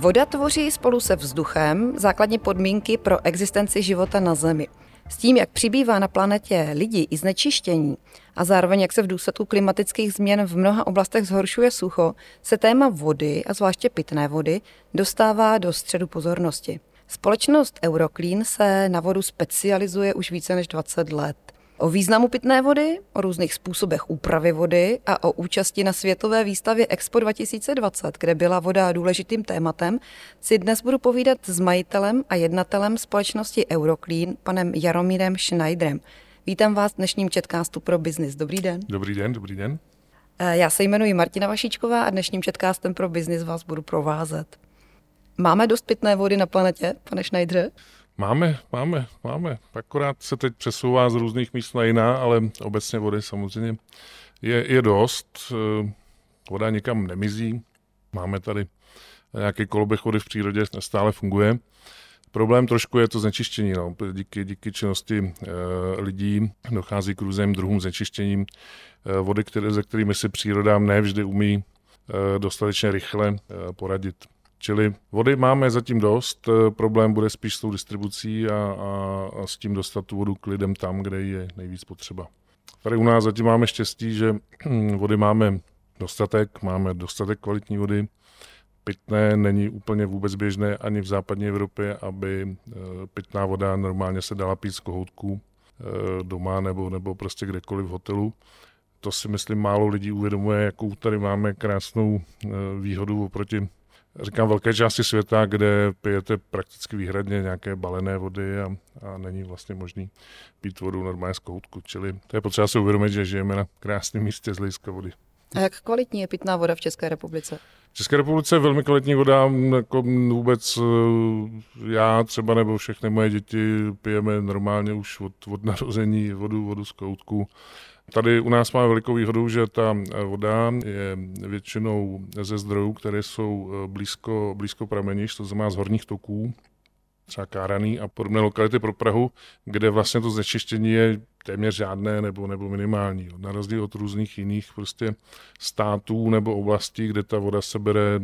[0.00, 4.68] Voda tvoří spolu se vzduchem základně podmínky pro existenci života na Zemi.
[5.08, 7.96] S tím, jak přibývá na planetě lidí i znečištění
[8.36, 12.88] a zároveň jak se v důsledku klimatických změn v mnoha oblastech zhoršuje sucho, se téma
[12.88, 14.60] vody a zvláště pitné vody
[14.94, 16.80] dostává do středu pozornosti.
[17.08, 21.47] Společnost Euroclean se na vodu specializuje už více než 20 let.
[21.80, 26.86] O významu pitné vody, o různých způsobech úpravy vody a o účasti na světové výstavě
[26.90, 29.98] Expo 2020, kde byla voda důležitým tématem,
[30.40, 36.00] si dnes budu povídat s majitelem a jednatelem společnosti Euroclean, panem Jaromírem Schneiderem.
[36.46, 38.34] Vítám vás v dnešním Četkástu pro biznis.
[38.34, 38.80] Dobrý den.
[38.88, 39.78] Dobrý den, dobrý den.
[40.38, 44.56] Eh, já se jmenuji Martina Vašičková a dnešním Četkástem pro biznis vás budu provázet.
[45.38, 47.70] Máme dost pitné vody na planetě, pane Schneidere?
[48.20, 49.58] Máme, máme, máme.
[49.74, 53.76] Akorát se teď přesouvá z různých míst na jiná, ale obecně vody samozřejmě
[54.42, 55.52] je, je dost.
[55.52, 55.92] Eh,
[56.50, 57.62] voda nikam nemizí.
[58.12, 58.66] Máme tady
[59.34, 61.58] nějaký koloběh vody v přírodě, stále funguje.
[62.30, 63.72] Problém trošku je to znečištění.
[63.72, 63.94] No.
[64.12, 65.32] Díky, díky činnosti e,
[66.00, 68.46] lidí dochází k různým druhům znečištěním
[69.06, 73.36] e, vody, které, ze kterými si příroda nevždy umí e, dostatečně rychle e,
[73.72, 74.16] poradit.
[74.58, 79.46] Čili vody máme zatím dost, eh, problém bude spíš s tou distribucí a, a, a
[79.46, 82.26] s tím dostat tu vodu k lidem tam, kde je nejvíc potřeba.
[82.82, 84.36] Tady u nás zatím máme štěstí, že
[84.96, 85.60] vody máme
[86.00, 88.08] dostatek, máme dostatek kvalitní vody.
[88.84, 92.74] Pitné není úplně vůbec běžné ani v západní Evropě, aby eh,
[93.14, 95.84] pitná voda normálně se dala pít z kohoutků eh,
[96.22, 98.32] doma nebo, nebo prostě kdekoliv v hotelu.
[99.00, 102.20] To si myslím málo lidí uvědomuje, jakou tady máme krásnou
[102.80, 103.68] výhodu oproti
[104.20, 109.74] říkám, velké části světa, kde pijete prakticky výhradně nějaké balené vody a, a není vlastně
[109.74, 110.10] možný
[110.60, 111.80] pít vodu normálně z kohoutku.
[111.84, 115.10] Čili to je potřeba si uvědomit, že žijeme na krásném místě z hlediska vody.
[115.54, 117.58] A jak kvalitní je pitná voda v České republice?
[117.92, 120.82] V České republice je velmi kvalitní voda, jako vůbec eh,
[121.86, 126.92] já třeba nebo všechny moje děti pijeme normálně už od, od narození vodu, vodu z
[126.92, 127.48] koutku.
[128.12, 133.70] Tady u nás máme velikou výhodu, že ta voda je většinou ze zdrojů, které jsou
[133.70, 136.54] eh, blízko, blízko pramenišť, to znamená z horních toků,
[137.26, 139.30] třeba Káraný a podobné lokality pro Prahu,
[139.64, 143.28] kde vlastně to znečištění je téměř žádné nebo, nebo minimální.
[143.38, 145.14] Na rozdíl od různých jiných prostě
[145.58, 148.20] států nebo oblastí, kde ta voda se bere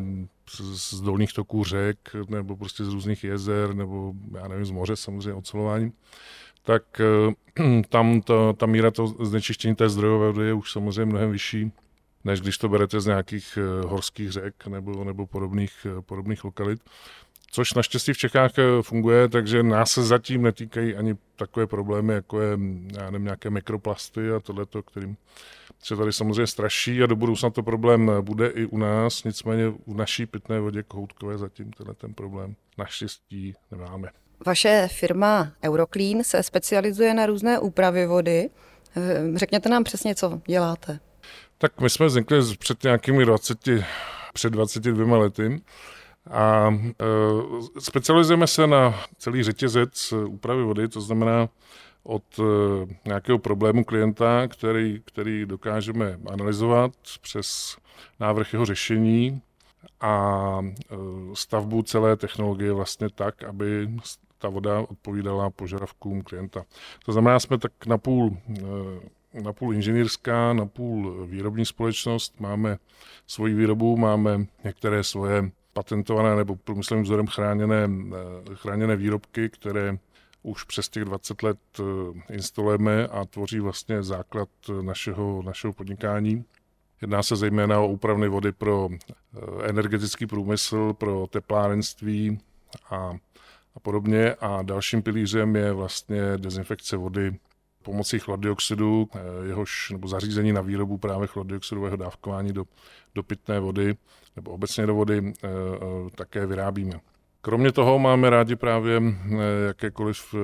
[0.49, 0.61] z,
[0.95, 5.35] z dolních toků řek nebo prostě z různých jezer nebo já nevím, z moře samozřejmě
[5.35, 5.93] ocelováním,
[6.65, 11.31] tak eh, tam ta, ta míra toho znečištění té zdrojové vody je už samozřejmě mnohem
[11.31, 11.73] vyšší,
[12.25, 16.81] než když to berete z nějakých eh, horských řek nebo, nebo podobných, eh, podobných lokalit.
[17.51, 18.51] Což naštěstí v Čechách
[18.83, 22.59] funguje, takže nás se zatím netýkají ani takové problémy, jako je
[22.97, 25.17] já nevím, nějaké mikroplasty a tohleto, kterým
[25.83, 29.95] se tady samozřejmě straší a do budoucna to problém bude i u nás, nicméně v
[29.95, 34.11] naší pitné vodě kohoutkové zatím tenhle ten problém naštěstí nemáme.
[34.47, 38.51] Vaše firma Euroclean se specializuje na různé úpravy vody.
[39.35, 41.01] Řekněte nám přesně, co děláte.
[41.59, 43.59] Tak my jsme vznikli před nějakými 20,
[44.33, 45.63] před 22 lety
[46.31, 51.49] a e, specializujeme se na celý řetězec úpravy vody, to znamená
[52.03, 52.43] od e,
[53.05, 57.77] nějakého problému klienta, který, který dokážeme analyzovat přes
[58.21, 59.43] návrh jeho řešení
[60.01, 60.97] a e,
[61.35, 63.89] stavbu celé technologie vlastně tak, aby
[64.45, 66.65] ta voda odpovídala požadavkům klienta.
[67.05, 72.79] To znamená, jsme tak napůl, eh, napůl inženýrská, napůl výrobní společnost, máme
[73.27, 79.99] svoji výrobu, máme některé svoje patentované nebo průmyslovým vzorem chráněné, eh, chráněné výrobky, které
[80.43, 81.59] už přes těch 20 let
[82.31, 84.49] instalujeme a tvoří vlastně základ
[84.83, 86.45] našeho, našeho podnikání.
[87.01, 88.89] Jedná se zejména o úpravny vody pro
[89.65, 92.39] energetický průmysl, pro teplárenství
[92.91, 93.17] a
[93.75, 94.35] a podobně.
[94.35, 97.37] A dalším pilířem je vlastně dezinfekce vody
[97.83, 102.65] pomocí chlordioxidu, eh, jehož, nebo zařízení na výrobu právě chlordioxidového dávkování do,
[103.15, 103.97] do pitné vody
[104.37, 105.51] nebo obecně do vody e, e,
[106.15, 107.01] také vyrábíme.
[107.45, 109.03] Kromě toho máme rádi právě
[109.67, 110.35] jakékoliv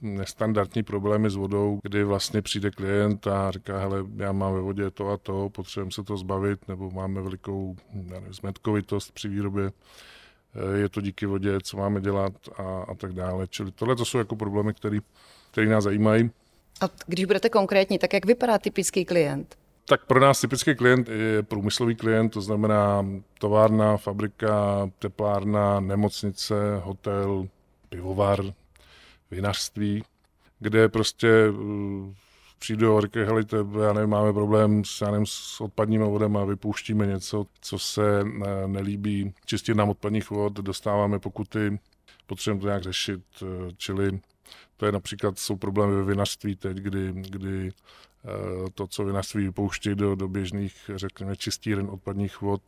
[0.00, 4.90] nestandardní problémy s vodou, kdy vlastně přijde klient a říká, hele, já mám ve vodě
[4.90, 9.72] to a to, potřebujeme se to zbavit, nebo máme velikou nevím, zmetkovitost při výrobě
[10.56, 13.46] Eh, je to díky vodě, co máme dělat a, a tak dále.
[13.48, 16.30] Čili tohle to jsou jako problémy, které nás zajímají.
[16.80, 19.56] A když budete konkrétní, tak jak vypadá typický klient?
[19.88, 23.06] Tak pro nás typický klient je průmyslový klient, to znamená
[23.38, 27.48] továrna, fabrika, teplárna, nemocnice, hotel,
[27.88, 28.44] pivovar,
[29.30, 30.04] vinařství,
[30.60, 32.14] kde prostě eh,
[32.58, 36.38] přijdu a říkají, hele, to, já nevím, máme problém s, já nevím, s odpadními vodami
[36.38, 39.34] a vypouštíme něco, co se eh, nelíbí.
[39.44, 41.78] Čistírnám odpadních vod, dostáváme pokuty,
[42.26, 44.20] potřebujeme to nějak řešit, eh, čili
[44.76, 47.72] to je například, jsou problémy ve vinařství teď, kdy, kdy
[48.74, 52.62] to, co vinařství vypouští do, do běžných, řekněme, čistíren odpadních vod,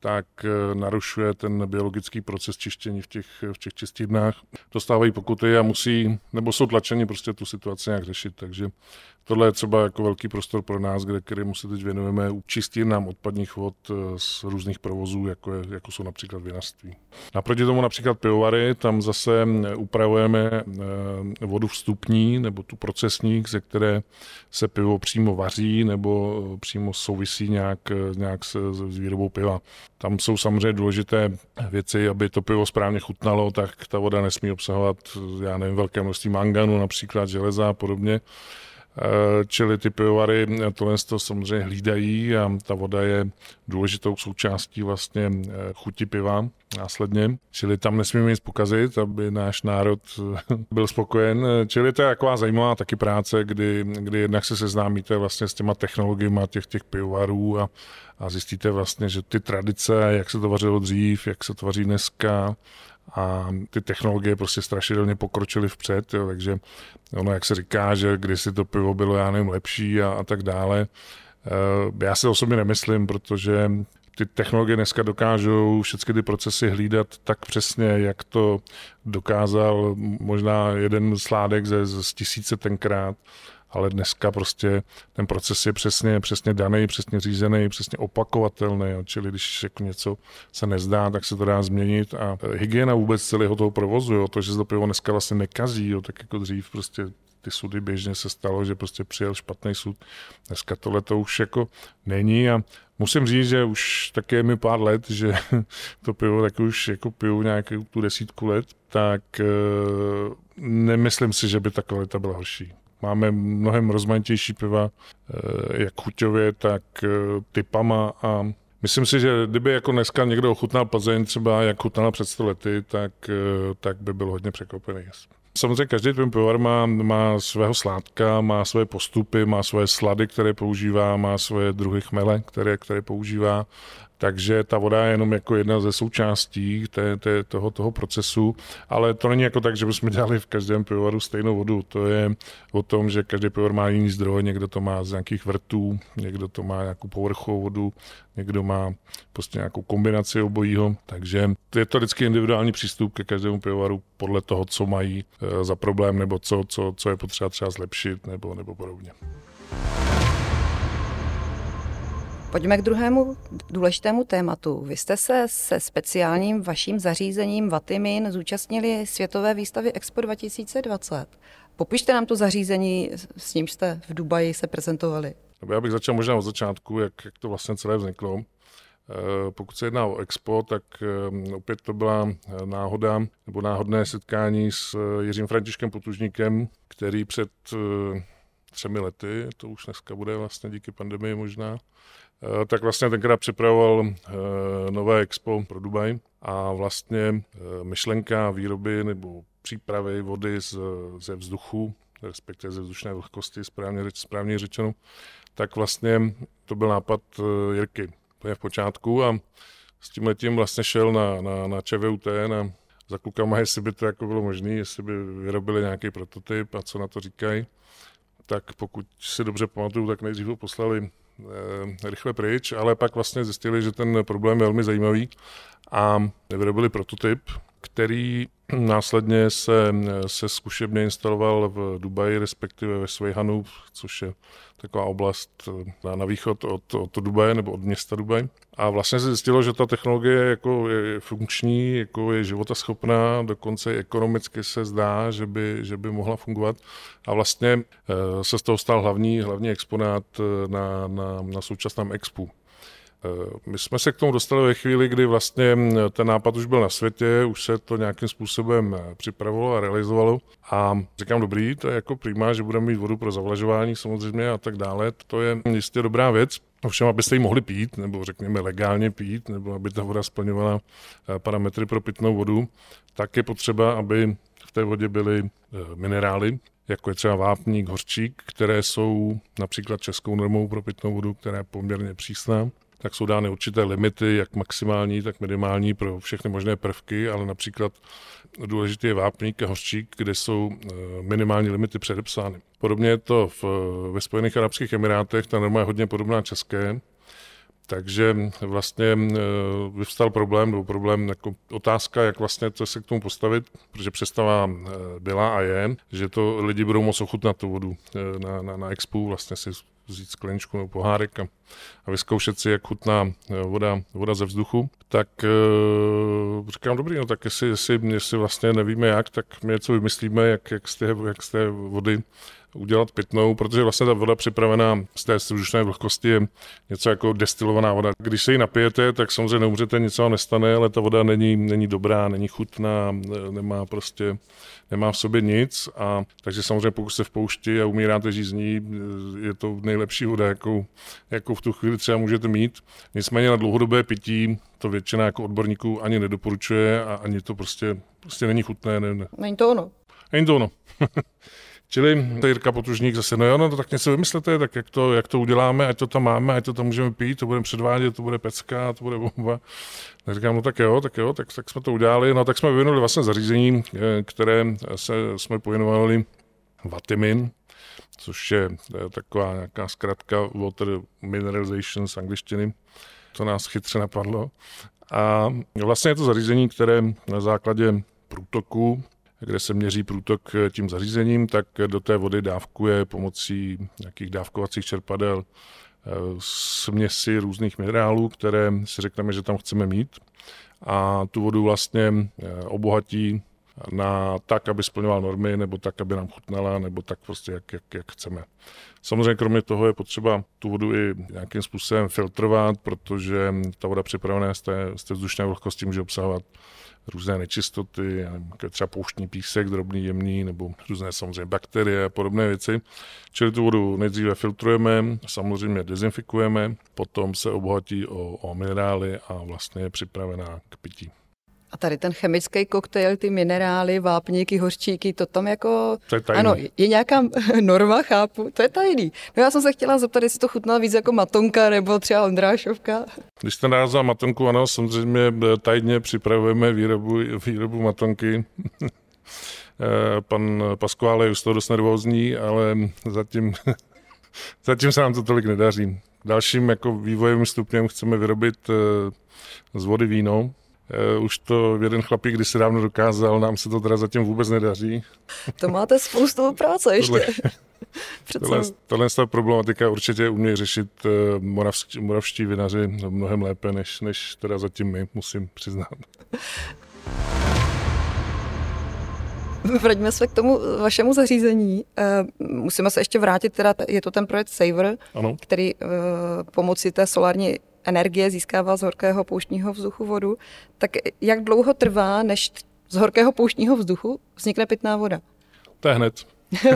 [0.00, 4.34] tak eh, narušuje ten biologický proces čištění v těch, v těch čistírnách.
[4.72, 8.34] Dostávají pokuty a musí, nebo jsou tlačeni prostě tu situaci nějak řešit.
[8.36, 8.68] Takže
[9.28, 13.08] tohle je třeba jako velký prostor pro nás, kde, kterému se teď věnujeme u čistírnám
[13.08, 16.96] odpadních vod eh, z různých provozů, jako, je, jako jsou například vinařství.
[17.34, 20.62] Naproti tomu například pivovary, tam zase eh, upravujeme
[21.40, 24.02] vodu vstupní nebo tu procesní, ze které
[24.50, 27.78] se pivo přímo vaří nebo přímo souvisí nějak,
[28.16, 29.60] nějak s, s výrobou piva.
[29.98, 31.38] Tam jsou samozřejmě důležité
[31.70, 34.96] věci, aby to pivo správně chutnalo, tak ta voda nesmí obsahovat,
[35.42, 38.20] já nevím, velké množství manganu, například železa a podobně.
[39.02, 43.30] Eh, čili ty pivovary tohle to samozřejmě hlídají a ta voda je
[43.68, 46.48] důležitou součástí vlastně eh, chuti piva
[46.78, 47.38] následně.
[47.50, 51.46] Čili tam nesmíme nic pokazit, aby náš národ eh, byl spokojen.
[51.66, 55.74] Čili to je taková zajímavá taky práce, kdy, kdy jednak se seznámíte vlastně s těma
[55.74, 57.70] technologiemi těch, těch pivovarů a,
[58.18, 61.84] a zjistíte vlastně, že ty tradice, jak se to vařilo dřív, jak se to vaří
[61.84, 62.56] dneska,
[63.14, 66.58] a ty technologie prostě strašidelně pokročily vpřed, jo, takže
[67.12, 70.42] ono, jak se říká, že kdysi to pivo bylo, já nevím, lepší a, a tak
[70.42, 70.80] dále.
[72.00, 73.70] E, já si osobně nemyslím, protože
[74.18, 78.58] ty technologie dneska dokážou všechny ty procesy hlídat tak přesně, jak to
[79.04, 83.16] dokázal možná jeden sládek ze, z tisíce tenkrát
[83.70, 84.82] ale dneska prostě
[85.12, 89.02] ten proces je přesně, přesně daný, přesně řízený, přesně opakovatelný, jo.
[89.04, 90.16] čili když jako něco
[90.52, 94.28] se nezdá, tak se to dá změnit a hygiena vůbec celého toho provozu, jo.
[94.28, 97.06] to, že se to pivo dneska vlastně nekazí, jo, tak jako dřív prostě
[97.40, 99.96] ty sudy běžně se stalo, že prostě přijel špatný sud.
[100.48, 101.68] Dneska tohle to už jako
[102.06, 102.62] není a
[102.98, 105.32] musím říct, že už taky je mi pár let, že
[106.04, 111.60] to pivo tak už jako piju nějakou tu desítku let, tak uh, nemyslím si, že
[111.60, 112.72] by ta kvalita byla horší.
[113.02, 117.08] Máme mnohem rozmanitější piva, eh, jak chuťově, tak eh,
[117.52, 118.46] typama a
[118.82, 122.82] Myslím si, že kdyby jako dneska někdo ochutnal Plzeň třeba, jak chutnala před 100 lety,
[122.82, 125.04] tak, eh, tak by byl hodně překvapený.
[125.58, 130.54] Samozřejmě každý ten pivovar má, má svého sládka, má své postupy, má svoje slady, které
[130.54, 133.66] používá, má svoje druhy chmele, které, které používá
[134.18, 138.56] takže ta voda je jenom jako jedna ze součástí té, té, toho, toho procesu,
[138.88, 141.82] ale to není jako tak, že bychom dělali v každém pivovaru stejnou vodu.
[141.88, 142.34] To je
[142.72, 146.48] o tom, že každý pivovar má jiný zdroj, někdo to má z nějakých vrtů, někdo
[146.48, 147.92] to má nějakou povrchovou vodu,
[148.36, 148.94] někdo má
[149.32, 154.64] prostě nějakou kombinaci obojího, takže je to vždycky individuální přístup ke každému pivovaru podle toho,
[154.64, 158.74] co mají eh, za problém, nebo co, co, co je potřeba třeba zlepšit, nebo, nebo
[158.74, 159.12] podobně.
[162.50, 163.36] Pojďme k druhému
[163.70, 164.80] důležitému tématu.
[164.80, 171.26] Vy jste se se speciálním vaším zařízením Vatimin zúčastnili Světové výstavy Expo 2020.
[171.76, 175.34] Popište nám to zařízení, s ním jste v Dubaji se prezentovali.
[175.72, 178.40] Já bych začal možná od začátku, jak, jak to vlastně celé vzniklo.
[179.10, 182.32] Eh, pokud se jedná o Expo, tak eh, opět to byla
[182.64, 187.50] náhoda nebo náhodné setkání s eh, Jiřím Františkem Potužníkem, který před
[188.70, 191.78] třemi lety, to už dneska bude vlastně díky pandemii možná,
[192.42, 194.32] Eh, tak vlastně tenkrát připravoval eh,
[194.90, 200.78] nové expo pro Dubaj a vlastně eh, myšlenka výroby nebo přípravy vody z,
[201.18, 204.94] ze vzduchu, respektive ze vzdušné vlhkosti, správně, správně řečeno,
[205.54, 206.34] tak vlastně
[206.64, 207.20] to byl nápad
[207.74, 208.12] Jirky
[208.44, 209.38] je v počátku a
[210.00, 212.72] s tím letím vlastně šel na, na, na ČVUT, na,
[213.08, 216.98] za klukama, jestli by to jako bylo možné, jestli by vyrobili nějaký prototyp a co
[216.98, 217.66] na to říkají.
[218.48, 223.44] Tak pokud si dobře pamatuju, tak nejdřív ho poslali Eh, rychle pryč, ale pak vlastně
[223.44, 225.28] zjistili, že ten problém je velmi zajímavý
[225.90, 227.40] a vyrobili prototyp,
[227.80, 229.94] který následně se,
[230.26, 234.34] se zkušebně instaloval v Dubaji, respektive ve Svejhanu, což je
[234.80, 235.68] taková oblast
[236.04, 238.48] na, na východ od, od Dubaje nebo od města Dubaj.
[238.76, 244.64] A vlastně se zjistilo, že ta technologie jako je funkční, jako je životaschopná, dokonce ekonomicky
[244.64, 246.76] se zdá, že by, že by mohla fungovat.
[247.26, 247.68] A vlastně
[248.08, 252.50] eh, se z toho stal hlavní, hlavní exponát eh, na, na, na současném expu.
[253.66, 255.76] My jsme se k tomu dostali ve chvíli, kdy vlastně
[256.10, 260.38] ten nápad už byl na světě, už se to nějakým způsobem připravovalo a realizovalo.
[260.70, 264.58] A říkám, dobrý, to je jako prima, že budeme mít vodu pro zavlažování samozřejmě a
[264.58, 265.12] tak dále.
[265.26, 266.58] To je jistě dobrá věc.
[266.84, 270.80] Ovšem, abyste ji mohli pít, nebo řekněme legálně pít, nebo aby ta voda splňovala
[271.28, 272.68] eh, parametry pro pitnou vodu,
[273.14, 276.58] tak je potřeba, aby v té vodě byly eh, minerály.
[276.88, 281.64] jako je třeba vápník, horčík, které jsou například českou normou pro pitnou vodu, která je
[281.64, 287.28] poměrně přísná tak jsou dány určité limity, jak maximální, tak minimální pro všechny možné prvky,
[287.28, 287.92] ale například
[288.66, 290.88] důležitý je vápník a hořčík, kde jsou eh,
[291.22, 292.60] minimální limity předepsány.
[292.78, 293.64] Podobně je to v,
[294.12, 297.00] ve Spojených Arabských Emirátech, ta norma je hodně podobná české,
[297.86, 299.36] takže vlastně eh,
[299.94, 304.70] vyvstal problém, nebo problém jako otázka, jak vlastně to se k tomu postavit, protože představa
[304.70, 307.96] eh, byla a je, že to lidi budou moc ochutnat tu vodu
[308.38, 309.70] na, na, na expu, vlastně si
[310.08, 311.48] vzít skleničku nebo pohárek a,
[312.06, 315.28] a vyzkoušet si, jak chutná eh, voda, voda ze vzduchu, tak
[316.58, 320.48] uh, říkám, dobrý, no tak jestli, jestli, jestli vlastně nevíme jak, tak my něco vymyslíme,
[320.48, 322.22] jak, jak, z té, jak z té vody
[322.74, 326.40] udělat pitnou, protože vlastně ta voda připravená z té vzdušné vlhkosti je
[326.90, 328.10] něco jako destilovaná voda.
[328.18, 331.86] Když se ji napijete, tak samozřejmě neumřete, nic se nestane, ale ta voda není, není
[331.86, 333.12] dobrá, není chutná,
[333.50, 334.38] nemá prostě
[334.90, 338.80] nemá v sobě nic a takže samozřejmě pokud se v poušti a umíráte žízní,
[339.42, 340.86] je to nejlepší voda, jakou,
[341.30, 342.78] jakou v tu chvíli třeba můžete mít.
[343.14, 348.46] Nicméně na dlouhodobé pití to většina jako odborníků ani nedoporučuje a ani to prostě, prostě
[348.46, 349.00] není chutné.
[349.00, 349.28] Ne, ne.
[349.38, 349.90] Není to ono.
[350.32, 350.70] Není to ono.
[351.90, 355.28] Čili Jirka Potružník zase, no jo, no to tak něco vymyslete, tak jak to, jak
[355.28, 358.22] to uděláme, ať to tam máme, ať to tam můžeme pít, to budeme předvádět, to
[358.22, 359.60] bude pecka, to bude bomba.
[360.24, 362.70] Tak říkám, no tak jo, tak jo, tak, tak jsme to udělali, no tak jsme
[362.70, 364.64] vyvinuli vlastně zařízení, eh, které
[364.96, 366.24] se, jsme pojmenovali
[366.84, 367.50] Vatimin,
[368.16, 370.88] což je eh, taková nějaká zkratka Water
[371.22, 372.72] Mineralization z angličtiny,
[373.36, 374.50] to nás chytře napadlo.
[375.12, 375.48] A
[375.84, 379.02] vlastně je to zařízení, které na základě průtoku
[379.40, 385.44] kde se měří průtok tím zařízením, tak do té vody dávkuje pomocí nějakých dávkovacích čerpadel
[385.44, 390.08] eh, směsi různých minerálů, které si řekneme, že tam chceme mít.
[390.82, 393.42] A tu vodu vlastně eh, obohatí
[393.92, 397.82] na tak, aby splňoval normy, nebo tak, aby nám chutnala, nebo tak prostě, jak, jak,
[397.94, 398.44] jak chceme.
[399.02, 404.54] Samozřejmě kromě toho je potřeba tu vodu i nějakým způsobem filtrovat, protože ta voda připravená
[404.54, 406.42] z té, z té vzdušné vlhkosti může obsahovat
[407.08, 408.26] různé nečistoty,
[408.70, 412.80] třeba pouštní písek, drobný, jemný, nebo různé samozřejmě bakterie a podobné věci.
[413.32, 419.82] Čili tu vodu nejdříve filtrujeme, samozřejmě dezinfikujeme, potom se obohatí o, o minerály a vlastně
[419.82, 421.10] je připravená k pití.
[421.70, 425.98] A tady ten chemický koktejl, ty minerály, vápníky, hořčíky, to tam jako...
[426.08, 426.40] To je tajný.
[426.40, 427.22] Ano, je nějaká
[427.60, 429.12] norma, chápu, to je tajný.
[429.36, 433.04] No já jsem se chtěla zeptat, jestli to chutná víc jako matonka nebo třeba Ondrášovka.
[433.40, 438.44] Když jste názval matonku, ano, samozřejmě eh, tajně připravujeme výrobu, výrobu matonky.
[439.80, 442.76] Eh, pan Pasquale je už to dost nervózní, ale
[443.10, 443.52] zatím,
[444.64, 446.00] zatím se nám to tolik nedaří.
[446.24, 449.10] Dalším jako vývojem stupněm chceme vyrobit eh,
[449.74, 450.50] z vody víno,
[451.20, 455.02] už to jeden chlapík když se dávno dokázal, nám se to teda zatím vůbec nedaří.
[455.60, 457.12] To máte spoustu práce ještě.
[458.32, 461.10] Tohle, tohle, tohle problematika určitě umějí řešit uh,
[461.42, 465.88] moravští, moravští vinaři mnohem lépe, než, než teda zatím my, musím přiznat.
[469.80, 471.84] Vraťme se k tomu vašemu zařízení.
[472.38, 475.36] Musíme se ještě vrátit, teda je to ten projekt Saver, ano.
[475.40, 475.74] který
[476.52, 477.56] pomocí té solární
[477.88, 480.36] energie získává z horkého pouštního vzduchu vodu,
[480.78, 480.90] tak
[481.20, 482.52] jak dlouho trvá, než
[482.88, 485.20] z horkého pouštního vzduchu vznikne pitná voda?
[485.80, 486.26] To je hned.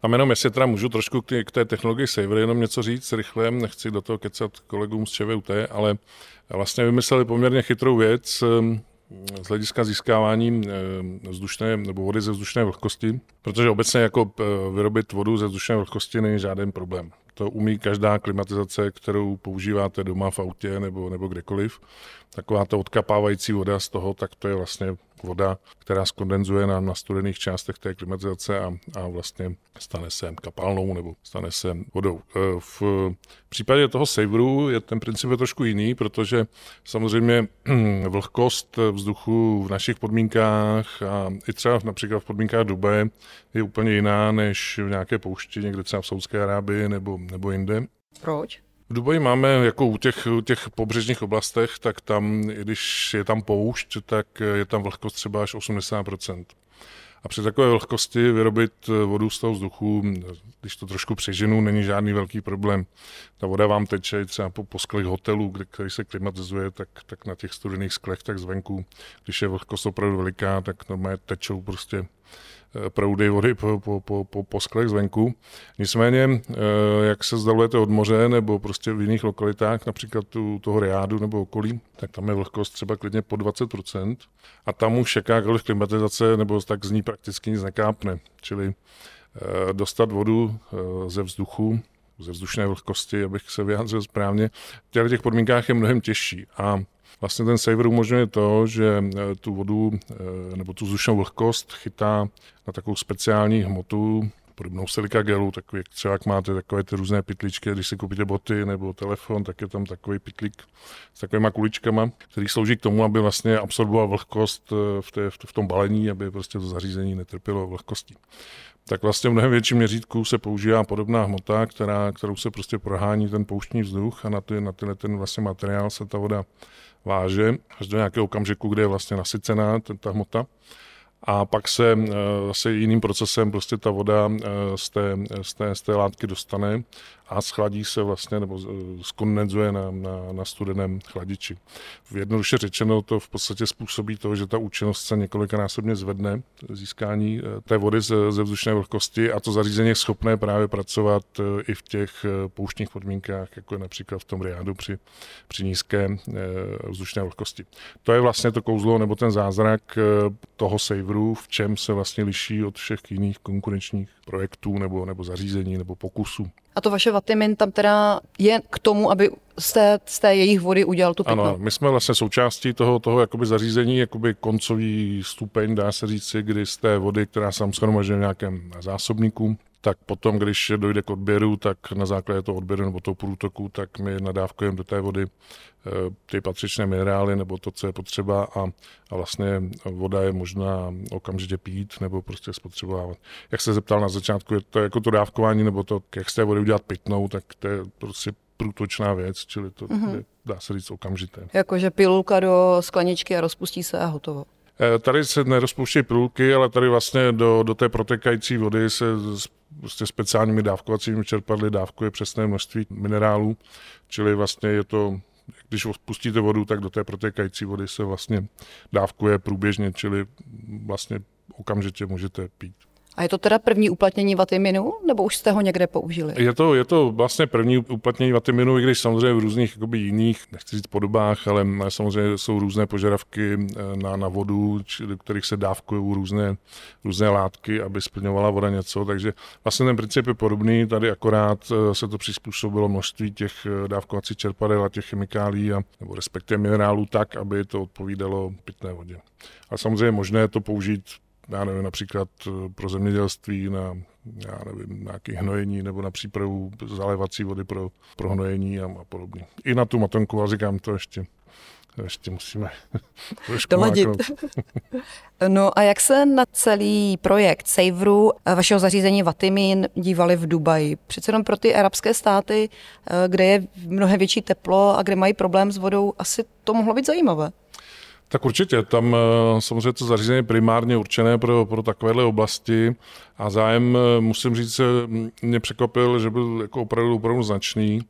[0.00, 3.90] Tam jenom, jestli teda můžu trošku k té technologii Saver jenom něco říct rychle, nechci
[3.90, 5.96] do toho kecat kolegům z ČVUT, ale
[6.50, 8.80] vlastně vymysleli poměrně chytrou věc ehm,
[9.42, 14.42] z hlediska získávání ehm, vzdušné nebo vody ze vzdušné vlhkosti, protože obecně jako eh,
[14.74, 17.10] vyrobit vodu ze vzdušné vlhkosti není žádný problém.
[17.42, 21.80] To umí každá klimatizace, kterou používáte doma v autě nebo, nebo kdekoliv.
[22.34, 26.94] Taková ta odkapávající voda z toho, tak to je vlastně voda, která skondenzuje na, na
[26.94, 32.20] studených částech té klimatizace a, a vlastně stane se kapalnou nebo stane se vodou.
[32.36, 32.82] E, v
[33.48, 36.46] případě toho saveru je ten princip je trošku jiný, protože
[36.84, 37.48] samozřejmě
[38.08, 43.08] vlhkost vzduchu v našich podmínkách a i třeba například v podmínkách Dubaje
[43.54, 47.86] je úplně jiná než v nějaké poušti někde třeba v Saudské Arábii nebo, nebo jinde.
[48.20, 48.62] Proč?
[48.92, 53.42] V Dubaji máme jako u těch, u těch pobřežních oblastech, tak tam, když je tam
[53.42, 56.44] poušť, tak je tam vlhkost třeba až 80%.
[57.22, 58.72] A při takové vlhkosti vyrobit
[59.06, 60.02] vodu z toho vzduchu,
[60.60, 62.86] když to trošku přeženu, není žádný velký problém.
[63.38, 67.26] Ta voda vám teče třeba po, po sklech hotelů, kde, který se klimatizuje, tak, tak
[67.26, 68.84] na těch studených sklech, tak zvenku,
[69.24, 72.06] když je vlhkost opravdu veliká, tak normálně tečou prostě
[72.88, 75.34] proudy vody po, po, po, po, po sklech zvenku.
[75.78, 76.54] Nicméně, eh,
[77.04, 81.40] jak se zdalujete od moře nebo prostě v jiných lokalitách, například u toho Riádu nebo
[81.42, 84.16] okolí, tak tam je vlhkost třeba klidně po 20%
[84.66, 88.18] a tam už jakákoliv klimatizace nebo tak z ní prakticky nic nekápne.
[88.40, 90.58] Čili eh, dostat vodu
[91.06, 91.80] ze vzduchu,
[92.18, 94.50] ze vzdušné vlhkosti, abych se vyjádřil správně,
[94.94, 96.46] v těch podmínkách je mnohem těžší.
[96.56, 96.82] A
[97.20, 102.28] Vlastně ten saver umožňuje to, že eh, tu vodu eh, nebo tu vzdušnou vlhkost chytá
[102.66, 107.22] na takovou speciální hmotu, podobnou silika gelu, takový, jak třeba jak máte takové ty různé
[107.22, 110.62] pytličky, když si koupíte boty nebo telefon, tak je tam takový pytlík
[111.14, 115.52] s takovýma kuličkama, který slouží k tomu, aby vlastně absorboval vlhkost eh, v, té, v
[115.52, 118.14] tom balení, aby prostě to zařízení netrpělo vlhkostí.
[118.84, 123.28] Tak vlastně v mnohem větším měřítku se používá podobná hmota, která, kterou se prostě prohání
[123.28, 126.44] ten pouštní vzduch a na, ty, na tyhle ten vlastně materiál se ta voda
[127.04, 130.46] váže až do nějakého okamžiku, kde je vlastně nasycená ta hmota.
[131.22, 132.12] A pak se eh,
[132.46, 136.82] zase jiným procesem prostě ta voda eh, z té, z té, z té látky dostane
[137.32, 138.60] a schladí se vlastně nebo
[139.02, 141.56] skondenzuje na, na, na studeném chladiči.
[142.04, 147.40] V jednoduše řečeno to v podstatě způsobí to, že ta účinnost se několikanásobně zvedne získání
[147.40, 151.24] eh, té vody ze, ze vzdušné vlhkosti a to zařízení je schopné právě pracovat
[151.68, 154.98] i v těch pouštních podmínkách, jako je například v tom riádu při,
[155.48, 156.08] při nízké
[156.88, 157.64] vzdušné vlhkosti.
[158.02, 159.98] To je vlastně to kouzlo nebo ten zázrak
[160.56, 165.78] toho saveru, v čem se vlastně liší od všech jiných konkurenčních projektů nebo, nebo zařízení
[165.78, 166.50] nebo pokusů.
[166.74, 170.60] A to vaše Vatimin tam teda je k tomu, aby z té, z té jejich
[170.60, 171.44] vody udělal tu pitnou?
[171.44, 176.42] Ano, my jsme vlastně součástí toho, toho jakoby zařízení, jakoby koncový stupeň, dá se říci,
[176.42, 181.10] kdy z té vody, která se shromažďuje v nějakém zásobníku, tak potom, když dojde k
[181.10, 185.26] odběru, tak na základě toho odběru nebo toho průtoku, tak my nadávkujeme do té vody
[185.26, 185.90] eh,
[186.26, 188.66] ty patřičné minerály nebo to, co je potřeba a,
[189.10, 193.18] a vlastně voda je možná okamžitě pít nebo prostě spotřebovávat.
[193.52, 196.44] Jak se zeptal na začátku, je to jako to dávkování nebo to, jak z té
[196.44, 200.14] vody udělat pitnou, tak to je prostě průtočná věc, čili to mm-hmm.
[200.14, 201.48] je, dá se říct okamžité.
[201.52, 204.44] Jakože pilulka do skleničky a rozpustí se a hotovo.
[204.80, 209.04] Eh, tady se nerozpouštějí pilulky, ale tady vlastně do, do té protekající vody se
[209.80, 213.56] prostě speciálními dávkovacími čerpadly dávkuje přesné množství minerálů,
[214.08, 215.20] čili vlastně je to,
[215.68, 218.46] když pustíte vodu, tak do té protékající vody se vlastně
[218.92, 220.26] dávkuje průběžně, čili
[220.86, 221.20] vlastně
[221.52, 222.74] okamžitě můžete pít.
[223.16, 226.34] A je to teda první uplatnění vatiminu, nebo už jste ho někde použili?
[226.36, 230.44] Je to, je to vlastně první uplatnění vatiminu, i když samozřejmě v různých jakoby, jiných,
[230.52, 235.46] nechci říct podobách, ale samozřejmě jsou různé požadavky eh, na, na vodu, či, do kterých
[235.46, 236.56] se dávkují různé,
[237.04, 239.04] různé látky, aby splňovala voda něco.
[239.04, 239.32] Takže
[239.64, 244.36] vlastně ten princip je podobný, tady akorát eh, se to přizpůsobilo množství těch eh, dávkovacích
[244.36, 249.16] čerpadel a těch chemikálí, a, nebo respektive minerálů tak, aby to odpovídalo pitné vodě.
[249.70, 251.02] A samozřejmě je možné to použít
[251.48, 253.96] já nevím, například eh, pro zemědělství na
[254.36, 259.46] já nevím, nějaké hnojení nebo na přípravu zalévací vody pro, pro hnojení a, a podobně.
[259.64, 261.26] I na tu matonku, ale říkám, to ještě
[262.02, 262.70] ještě musíme
[263.70, 264.08] doladit.
[265.48, 270.96] no a jak se na celý projekt Saveru eh, vašeho zařízení Vatimin dívali v Dubaji?
[271.06, 272.68] Přece jenom pro ty arabské státy,
[273.06, 276.94] eh, kde je mnohem větší teplo a kde mají problém s vodou, asi to mohlo
[276.94, 277.50] být zajímavé.
[278.32, 282.96] Tak určitě, tam eh, samozřejmě to zařízení primárně určené pro, pro takovéhle oblasti
[283.38, 284.80] a zájem, eh, musím říct,
[285.42, 288.00] mě překvapil, že byl jako opravdu, opravdu značný.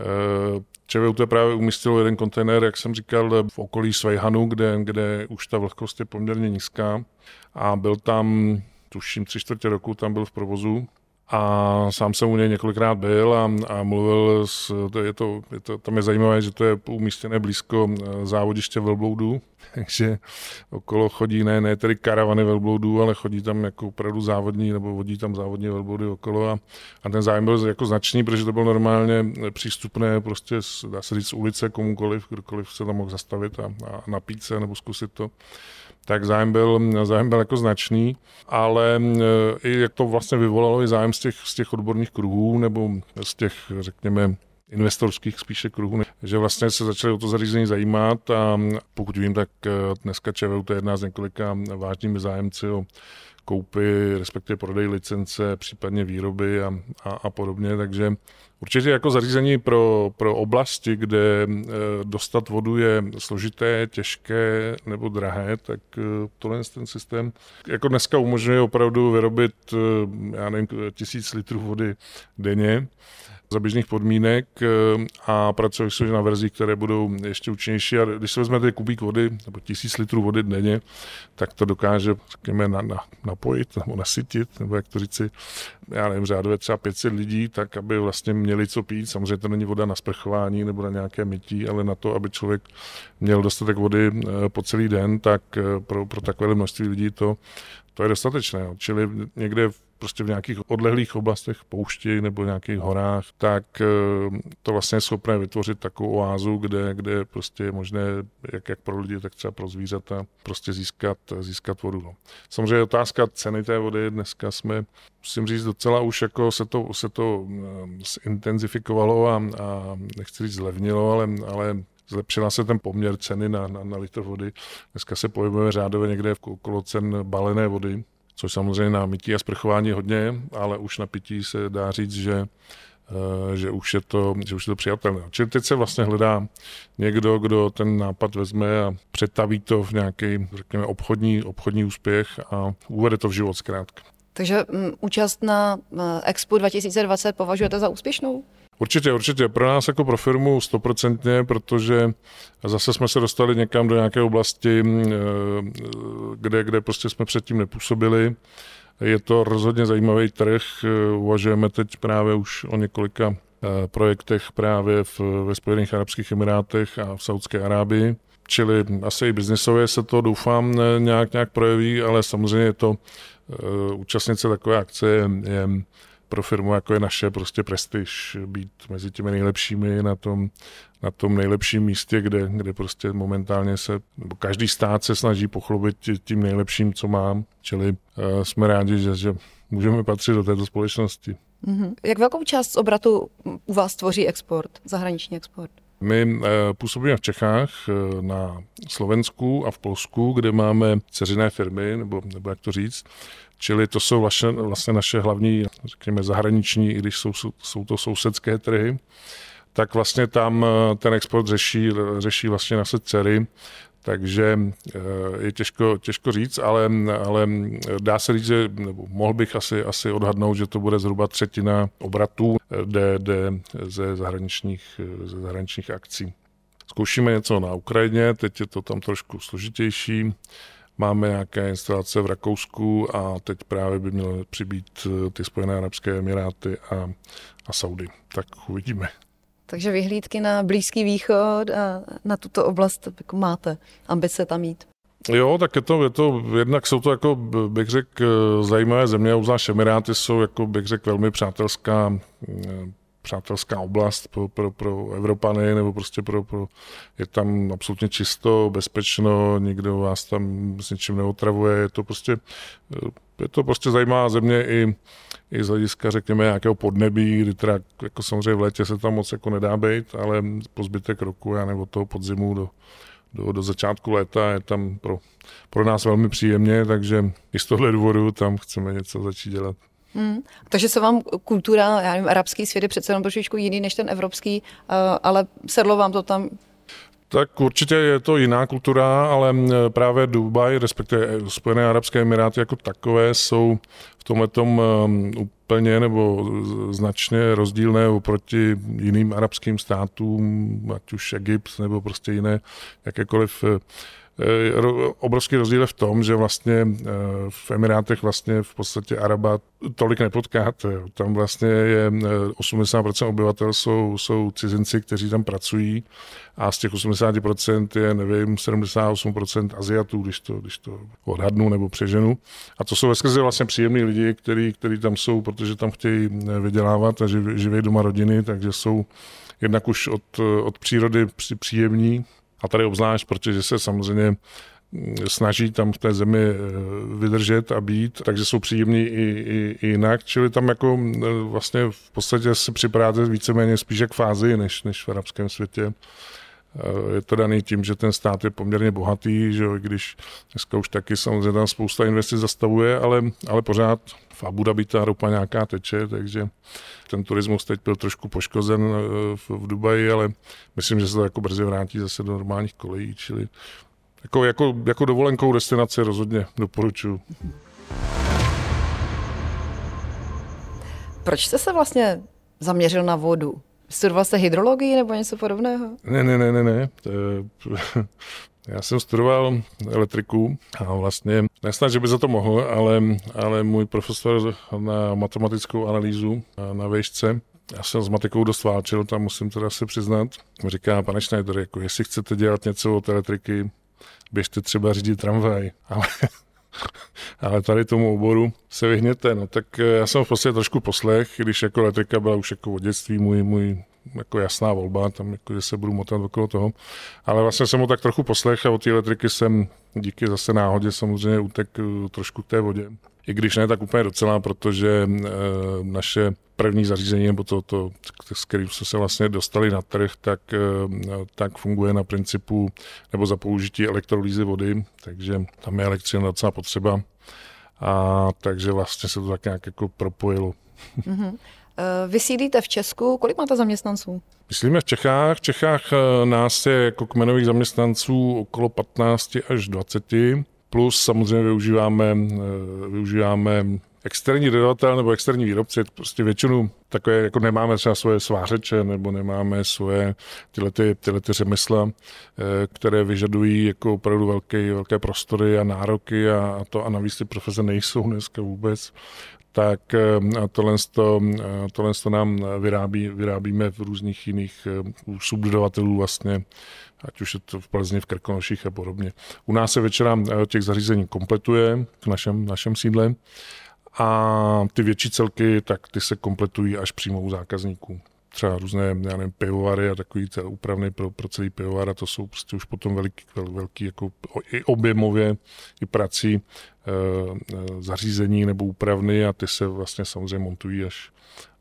[0.00, 5.46] Eh, ČVUT právě umístil jeden kontejner, jak jsem říkal, v okolí Svejhanu, kde, kde už
[5.46, 7.04] ta vlhkost je poměrně nízká
[7.54, 10.86] a byl tam, tuším, tři čtvrtě roku tam byl v provozu
[11.30, 15.60] a sám jsem u něj několikrát byl a, a mluvil s, to je to, je
[15.60, 17.90] to, tam je zajímavé, že to je umístěné blízko
[18.22, 19.40] závodiště velbloudů,
[19.74, 20.18] takže
[20.70, 25.18] okolo chodí ne, ne tedy karavany velbloudů, ale chodí tam jako opravdu závodní, nebo vodí
[25.18, 26.58] tam závodní velbloudy okolo a,
[27.02, 30.56] a ten zájem byl jako značný, protože to bylo normálně přístupné prostě,
[30.90, 34.60] dá se říct, z ulice komukoliv, kdokoliv se tam mohl zastavit a, a napít se
[34.60, 35.30] nebo zkusit to.
[36.04, 38.16] Tak zájem byl, zájem byl jako značný,
[38.48, 42.58] ale e, i jak to vlastně vyvolalo i zájem z těch, z těch odborných kruhů
[42.58, 42.90] nebo
[43.22, 44.36] z těch, řekněme,
[44.70, 48.60] investorských spíše kruhů, že vlastně se začali o to zařízení zajímat a
[48.94, 49.70] pokud vím, tak e,
[50.02, 52.84] dneska ČVU to je jedna z několika vážnými zájemci o
[53.44, 57.76] koupy, respektive prodej licence, případně výroby a, a, a podobně.
[57.76, 58.12] Takže
[58.60, 61.46] určitě jako zařízení pro, pro oblasti, kde e,
[62.04, 66.02] dostat vodu je složité, těžké nebo drahé, tak e,
[66.38, 67.32] tohle ten systém
[67.68, 69.54] jako dneska umožňuje opravdu vyrobit,
[70.32, 71.94] já nevím, tisíc litrů vody
[72.38, 72.88] denně
[73.50, 74.66] za běžných podmínek eh,
[75.26, 77.98] a pracuje se na verzích, které budou ještě účinnější.
[77.98, 80.80] A když se vezmete kubík vody, nebo tisíc litrů vody denně,
[81.34, 85.30] tak to dokáže, řekněme, na, na, napojit nebo nasytit, nebo jak to říci,
[85.88, 89.06] já nevím, řádově třeba 500 lidí, tak aby vlastně měli co pít.
[89.06, 92.62] Samozřejmě to není voda na sprchování nebo na nějaké mytí, ale na to, aby člověk
[93.20, 97.36] měl dostatek vody eh, po celý den, tak eh, pro, pro takové množství lidí to,
[97.94, 98.68] to je dostatečné.
[98.76, 103.84] Čili někde prostě v nějakých odlehlých oblastech poušti nebo nějakých horách, tak eh,
[104.62, 108.00] to vlastně je schopné vytvořit takovou oázu, kde, kde prostě je možné,
[108.52, 112.00] jak, jak pro lidi, tak třeba pro zvířata, prostě získat, získat vodu.
[112.00, 112.14] No.
[112.50, 114.84] Samozřejmě otázka ceny té vody, dneska jsme,
[115.22, 117.46] musím říct, docela už jako se to, se to
[118.24, 121.76] zintenzifikovalo a, a nechci říct zlevnilo, ale, ale
[122.08, 124.52] zlepšila se ten poměr ceny na, na, na litr vody.
[124.92, 128.04] Dneska se pohybujeme řádově někde v okolo cen balené vody,
[128.38, 132.46] což samozřejmě na mytí a sprchování hodně, ale už na pití se dá říct, že
[133.10, 135.20] eh, že už je to, že už je to přijatelné.
[135.30, 136.46] Čili teď se vlastně hledá
[136.98, 142.72] někdo, kdo ten nápad vezme a přetaví to v nějaký, řekněme, obchodní, obchodní úspěch a
[142.88, 144.02] uvede to v život zkrátka.
[144.32, 148.44] Takže um, účast na uh, Expo 2020 považujete za úspěšnou?
[148.78, 149.48] Určitě, určitě.
[149.48, 152.10] Pro nás jako pro firmu stoprocentně, protože
[152.64, 155.12] zase jsme se dostali někam do nějaké oblasti, eh,
[156.34, 158.36] kde, kde prostě jsme předtím nepůsobili.
[159.00, 160.62] Je to rozhodně zajímavý trh.
[161.16, 167.16] Uvažujeme teď právě už o několika eh, projektech právě v, ve Spojených Arabských Emirátech a
[167.16, 168.16] v Saudské Arábii.
[168.48, 174.00] Čili asi i biznisově se to doufám nějak, nějak projeví, ale samozřejmě je to uh,
[174.00, 175.68] účastnice takové akce je, je
[176.28, 180.50] pro firmu, jako je naše, prostě prestiž, být mezi těmi nejlepšími na tom,
[181.02, 185.96] na tom nejlepším místě, kde, kde prostě momentálně se, nebo každý stát se snaží pochlubit
[186.24, 189.34] tím nejlepším, co mám, čili uh, jsme rádi, že, že
[189.70, 191.36] můžeme patřit do této společnosti.
[191.66, 191.94] Mm-hmm.
[192.04, 193.30] Jak velkou část z obratu
[193.66, 195.70] u vás tvoří export, zahraniční export?
[196.00, 196.44] My uh,
[196.78, 202.50] působíme v Čechách, uh, na Slovensku a v Polsku, kde máme ceřiné firmy, nebo, nebo
[202.50, 203.04] jak to říct,
[203.58, 207.32] Čili to jsou vlastně, vlastně naše hlavní, řekněme, zahraniční, i když jsou,
[207.62, 208.98] jsou to sousedské trhy,
[209.72, 213.46] tak vlastně tam eh, ten export řeší, řeší vlastně naše dcery,
[214.08, 214.58] takže
[214.94, 215.00] eh,
[215.40, 216.90] je těžko, těžko říct, ale,
[217.24, 217.48] ale
[218.00, 221.90] dá se říct, že nebo mohl bych asi, asi odhadnout, že to bude zhruba třetina
[221.98, 226.32] obratů eh, jde, jde ze, zahraničních, ze zahraničních akcí.
[226.86, 230.34] Zkoušíme něco na Ukrajině, teď je to tam trošku složitější.
[230.98, 236.18] Máme nějaké instalace v Rakousku a teď právě by měly přibít eh, ty Spojené Arabské
[236.18, 237.10] Emiráty a,
[237.66, 238.06] a Saudy.
[238.34, 239.08] Tak uvidíme.
[239.70, 243.78] Takže vyhlídky na Blízký východ a na tuto oblast jako máte
[244.08, 244.84] ambice tam jít.
[245.28, 247.34] Jo, tak je to, je to, jednak jsou to, jako
[247.68, 252.92] bych řekl, zajímavé země, obzvlášť Emiráty jsou, jako bych řekl, velmi přátelská eh,
[253.28, 256.68] přátelská oblast pro, pro, pro Evropany, nebo prostě pro, pro,
[257.18, 262.36] je tam absolutně čisto, bezpečno, nikdo vás tam s ničím neotravuje, je to prostě,
[263.40, 264.96] je to prostě zajímavá země i,
[265.50, 269.32] i z hlediska, řekněme, nějakého podnebí, kdy teda jako samozřejmě v létě se tam moc
[269.32, 270.42] jako nedá být, ale
[270.74, 272.68] po zbytek roku, já nebo toho podzimu do,
[273.34, 275.18] do, do začátku léta je tam pro,
[275.70, 279.76] pro nás velmi příjemně, takže i z tohle důvodu tam chceme něco začít dělat.
[280.14, 280.38] Hmm.
[280.68, 284.10] Takže se vám kultura, já nevím, arabský svět je přece jenom trošičku jiný než ten
[284.10, 286.48] evropský, uh, ale sedlo vám to tam
[287.30, 289.54] tak určitě je to jiná kultura, ale
[289.88, 293.78] právě Dubaj, respektive Spojené arabské emiráty jako takové jsou
[294.18, 294.82] v tomhle tom
[295.36, 296.50] úplně nebo
[296.90, 302.60] značně rozdílné oproti jiným arabským státům, ať už Egypt nebo prostě jiné
[303.06, 303.78] jakékoliv Eh,
[305.18, 307.04] obrovský rozdíl je v tom, že vlastně eh,
[307.48, 309.58] v Emirátech vlastně v podstatě Araba
[309.94, 310.88] tolik nepotkáte.
[311.14, 316.04] Tam vlastně je 80% eh, obyvatel jsou, jsou cizinci, kteří tam pracují
[316.56, 322.38] a z těch 80% je, nevím, 78% Aziatů, když to, když to odhadnu nebo přeženu.
[322.78, 326.28] A to jsou ve vlastně příjemní lidi, kteří, kteří tam jsou, protože tam chtějí
[326.60, 329.06] vydělávat a živí doma rodiny, takže jsou
[329.60, 330.22] jednak už od,
[330.64, 331.26] od přírody
[331.58, 332.24] příjemní,
[332.60, 334.36] a tady obzvlášť, protože se samozřejmě
[334.92, 336.54] mm, snaží tam v té zemi eh,
[337.18, 341.80] vydržet a být, takže jsou příjemní i, i, i jinak, čili tam jako eh, vlastně
[341.90, 345.92] v podstatě si připadáte víceméně spíš jak fázi, než, než v arabském světě.
[346.76, 350.16] Eh, je to daný tím, že ten stát je poměrně bohatý, že jo, i když
[350.52, 354.00] dneska už taky samozřejmě tam spousta investic zastavuje, ale, ale pořád
[354.34, 356.48] v Abu Dhabi ta ropa nějaká teče, takže
[357.10, 360.28] ten turismus teď byl trošku poškozen eh, v, v Dubaji, ale
[360.76, 363.48] myslím, že se to jako brzy vrátí zase do normálních kolejí, čili
[364.22, 367.20] jako, jako, jako dovolenkou destinaci rozhodně doporučuji.
[371.24, 372.20] Proč jste se vlastně
[372.60, 373.60] zaměřil na vodu?
[373.88, 375.90] Studoval jste hydrologii nebo něco podobného?
[376.04, 376.88] Ne, ne, ne, ne, ne.
[378.68, 383.02] Já jsem studoval elektriku a vlastně, nesnad, že by za to mohl, ale,
[383.34, 387.40] ale můj profesor na matematickou analýzu na vejšce,
[387.76, 390.28] já jsem s matikou dost válčil, tam musím teda se přiznat.
[390.66, 393.70] Říká, pane Schneider, jako jestli chcete dělat něco od elektriky,
[394.32, 395.70] běžte třeba řídit tramvaj.
[395.88, 396.06] Ale
[397.40, 399.34] ale tady tomu oboru se vyhněte.
[399.34, 402.72] No, tak eh, já jsem v podstatě trošku poslech, když jako elektrika byla už jako
[402.72, 406.70] od dětství můj, můj jako jasná volba, tam jako, že se budu motat okolo toho.
[407.26, 410.92] Ale vlastně jsem ho tak trochu poslech a od té elektriky jsem díky zase náhodě
[410.92, 412.90] samozřejmě utek eh, trošku k té vodě.
[413.28, 415.08] I když ne tak úplně docela, protože e,
[415.82, 417.90] naše první zařízení, nebo to, to
[418.34, 420.58] s kterým jsme se vlastně dostali na trh, tak, e,
[421.34, 422.68] tak funguje na principu
[423.12, 427.00] nebo za použití elektrolýzy vody, takže tam je elektřina docela potřeba.
[427.80, 430.52] A takže vlastně se to tak nějak jako propojilo.
[431.00, 431.38] Mm-hmm.
[432.08, 434.22] Vy sídlíte v Česku, kolik máte zaměstnanců?
[434.48, 435.36] Myslíme v Čechách.
[435.36, 435.82] V Čechách
[436.24, 440.04] nás je jako kmenových zaměstnanců okolo 15 až 20.
[440.70, 443.64] Plus samozřejmě využíváme, eh, využíváme
[444.08, 449.64] externí dodavatel nebo externí výrobci, prostě většinu takové, jako nemáme třeba svoje svářeče nebo nemáme
[449.64, 450.14] svoje
[450.50, 452.42] tyhle, ty, tyhle ty řemesla, eh,
[452.72, 457.24] které vyžadují jako opravdu velké, velké prostory a nároky a, a to a navíc ty
[457.24, 458.92] profese nejsou dneska vůbec
[459.52, 460.20] tak eh,
[460.52, 461.20] tohle, to,
[461.72, 464.68] tohle to nám vyrábí, vyrábíme v různých jiných
[465.20, 466.44] subdodavatelů vlastně
[467.04, 469.12] ať už je to v Plzni, v Krkonoších a podobně.
[469.46, 473.14] U nás se eh, těch zařízení kompletuje v našem, našem sídle
[473.98, 478.00] a ty větší celky, tak ty se kompletují až přímo u zákazníků.
[478.28, 482.26] Třeba různé, já nevím, pivovary a takový úpravny pro, pro celý pivovar a to jsou
[482.26, 484.12] prostě už potom veliký, velký jako
[484.52, 485.36] i objemově
[485.82, 486.40] i prací e,
[487.80, 491.12] zařízení nebo úpravny a ty se vlastně samozřejmě montují až,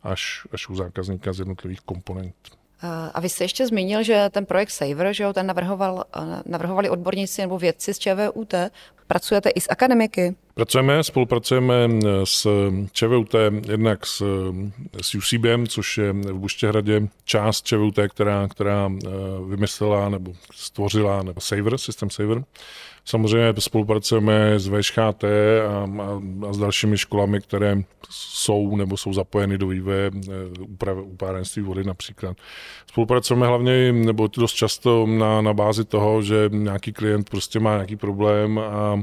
[0.04, 2.36] až, až u zákazníka z jednotlivých komponent.
[2.84, 6.04] Eh, a vy jste ještě zmínil, že ten projekt Saver, že jo, ten navrhoval,
[6.46, 8.54] navrhovali odborníci nebo vědci z ČVUT.
[9.08, 10.36] Pracujete i s akademiky?
[10.58, 12.48] Pracujeme, spolupracujeme eh, s
[12.92, 13.36] ČVUT,
[13.70, 14.24] jednak s,
[15.02, 18.92] s UCBM, což je v Buštěhradě část ČVUT, která, která
[19.48, 22.44] vymyslela nebo stvořila nebo Saver, systém Saver.
[23.08, 29.58] Samozřejmě spolupracujeme s VŠHT a, a, a s dalšími školami, které jsou nebo jsou zapojeny
[29.58, 30.12] do vývoje
[31.04, 32.38] upárenství vody například.
[32.88, 37.96] Spolupracujeme hlavně nebo dost často na, na bázi toho, že nějaký klient prostě má nějaký
[37.96, 39.02] problém a,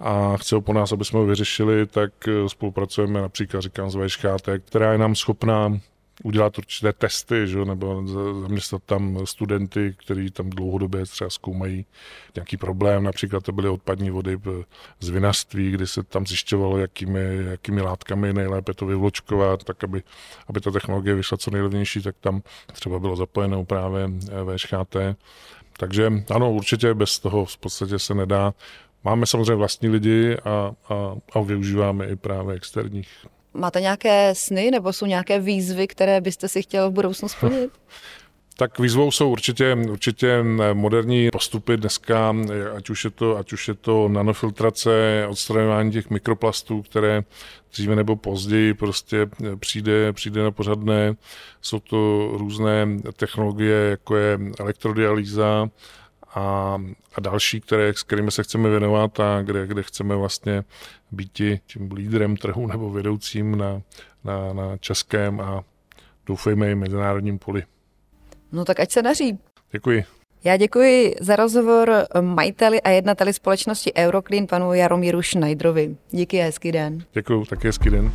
[0.00, 2.12] a chce ho po nás, aby jsme ho vyřešili, tak
[2.46, 5.80] spolupracujeme například, říkám, s VŠHT, která je nám schopná
[6.22, 7.64] udělat určité testy, že?
[7.64, 8.06] nebo
[8.42, 11.86] zaměstnat tam studenty, kteří tam dlouhodobě třeba zkoumají
[12.34, 13.04] nějaký problém.
[13.04, 14.38] Například to byly odpadní vody
[15.00, 20.02] z vinařství, kdy se tam zjišťovalo, jakými, jakými látkami nejlépe to vyvločkovat, tak aby,
[20.48, 24.08] aby ta technologie vyšla co nejlevnější, tak tam třeba bylo zapojeno právě
[24.56, 24.96] VŠHT.
[25.78, 28.54] Takže ano, určitě bez toho v podstatě se nedá.
[29.06, 33.08] Máme samozřejmě vlastní lidi a, a, a využíváme i právě externích
[33.54, 37.70] Máte nějaké sny nebo jsou nějaké výzvy, které byste si chtěl v budoucnu splnit?
[38.58, 40.42] Tak výzvou jsou určitě, určitě
[40.72, 42.34] moderní postupy dneska,
[42.76, 47.22] ať už je to, ať už je to nanofiltrace, odstraňování těch mikroplastů, které
[47.72, 49.26] dříve nebo později prostě
[49.58, 51.14] přijde, přijde na pořadné.
[51.62, 55.70] Jsou to různé technologie, jako je elektrodialýza,
[56.36, 56.78] a,
[57.14, 60.64] a další, které, s kterými se chceme věnovat a kde, kde chceme vlastně
[61.12, 61.32] být
[61.66, 63.82] tím lídrem trhu nebo vedoucím na,
[64.24, 65.64] na, na českém a
[66.26, 67.62] doufejme i mezinárodním poli.
[68.52, 69.38] No tak ať se daří.
[69.72, 70.04] Děkuji.
[70.44, 75.96] Já děkuji za rozhovor majiteli a jednateli společnosti Euroclean panu Jaromíru Schneiderovi.
[76.10, 77.04] Díky a hezký den.
[77.12, 78.12] Děkuji, taky hezký den.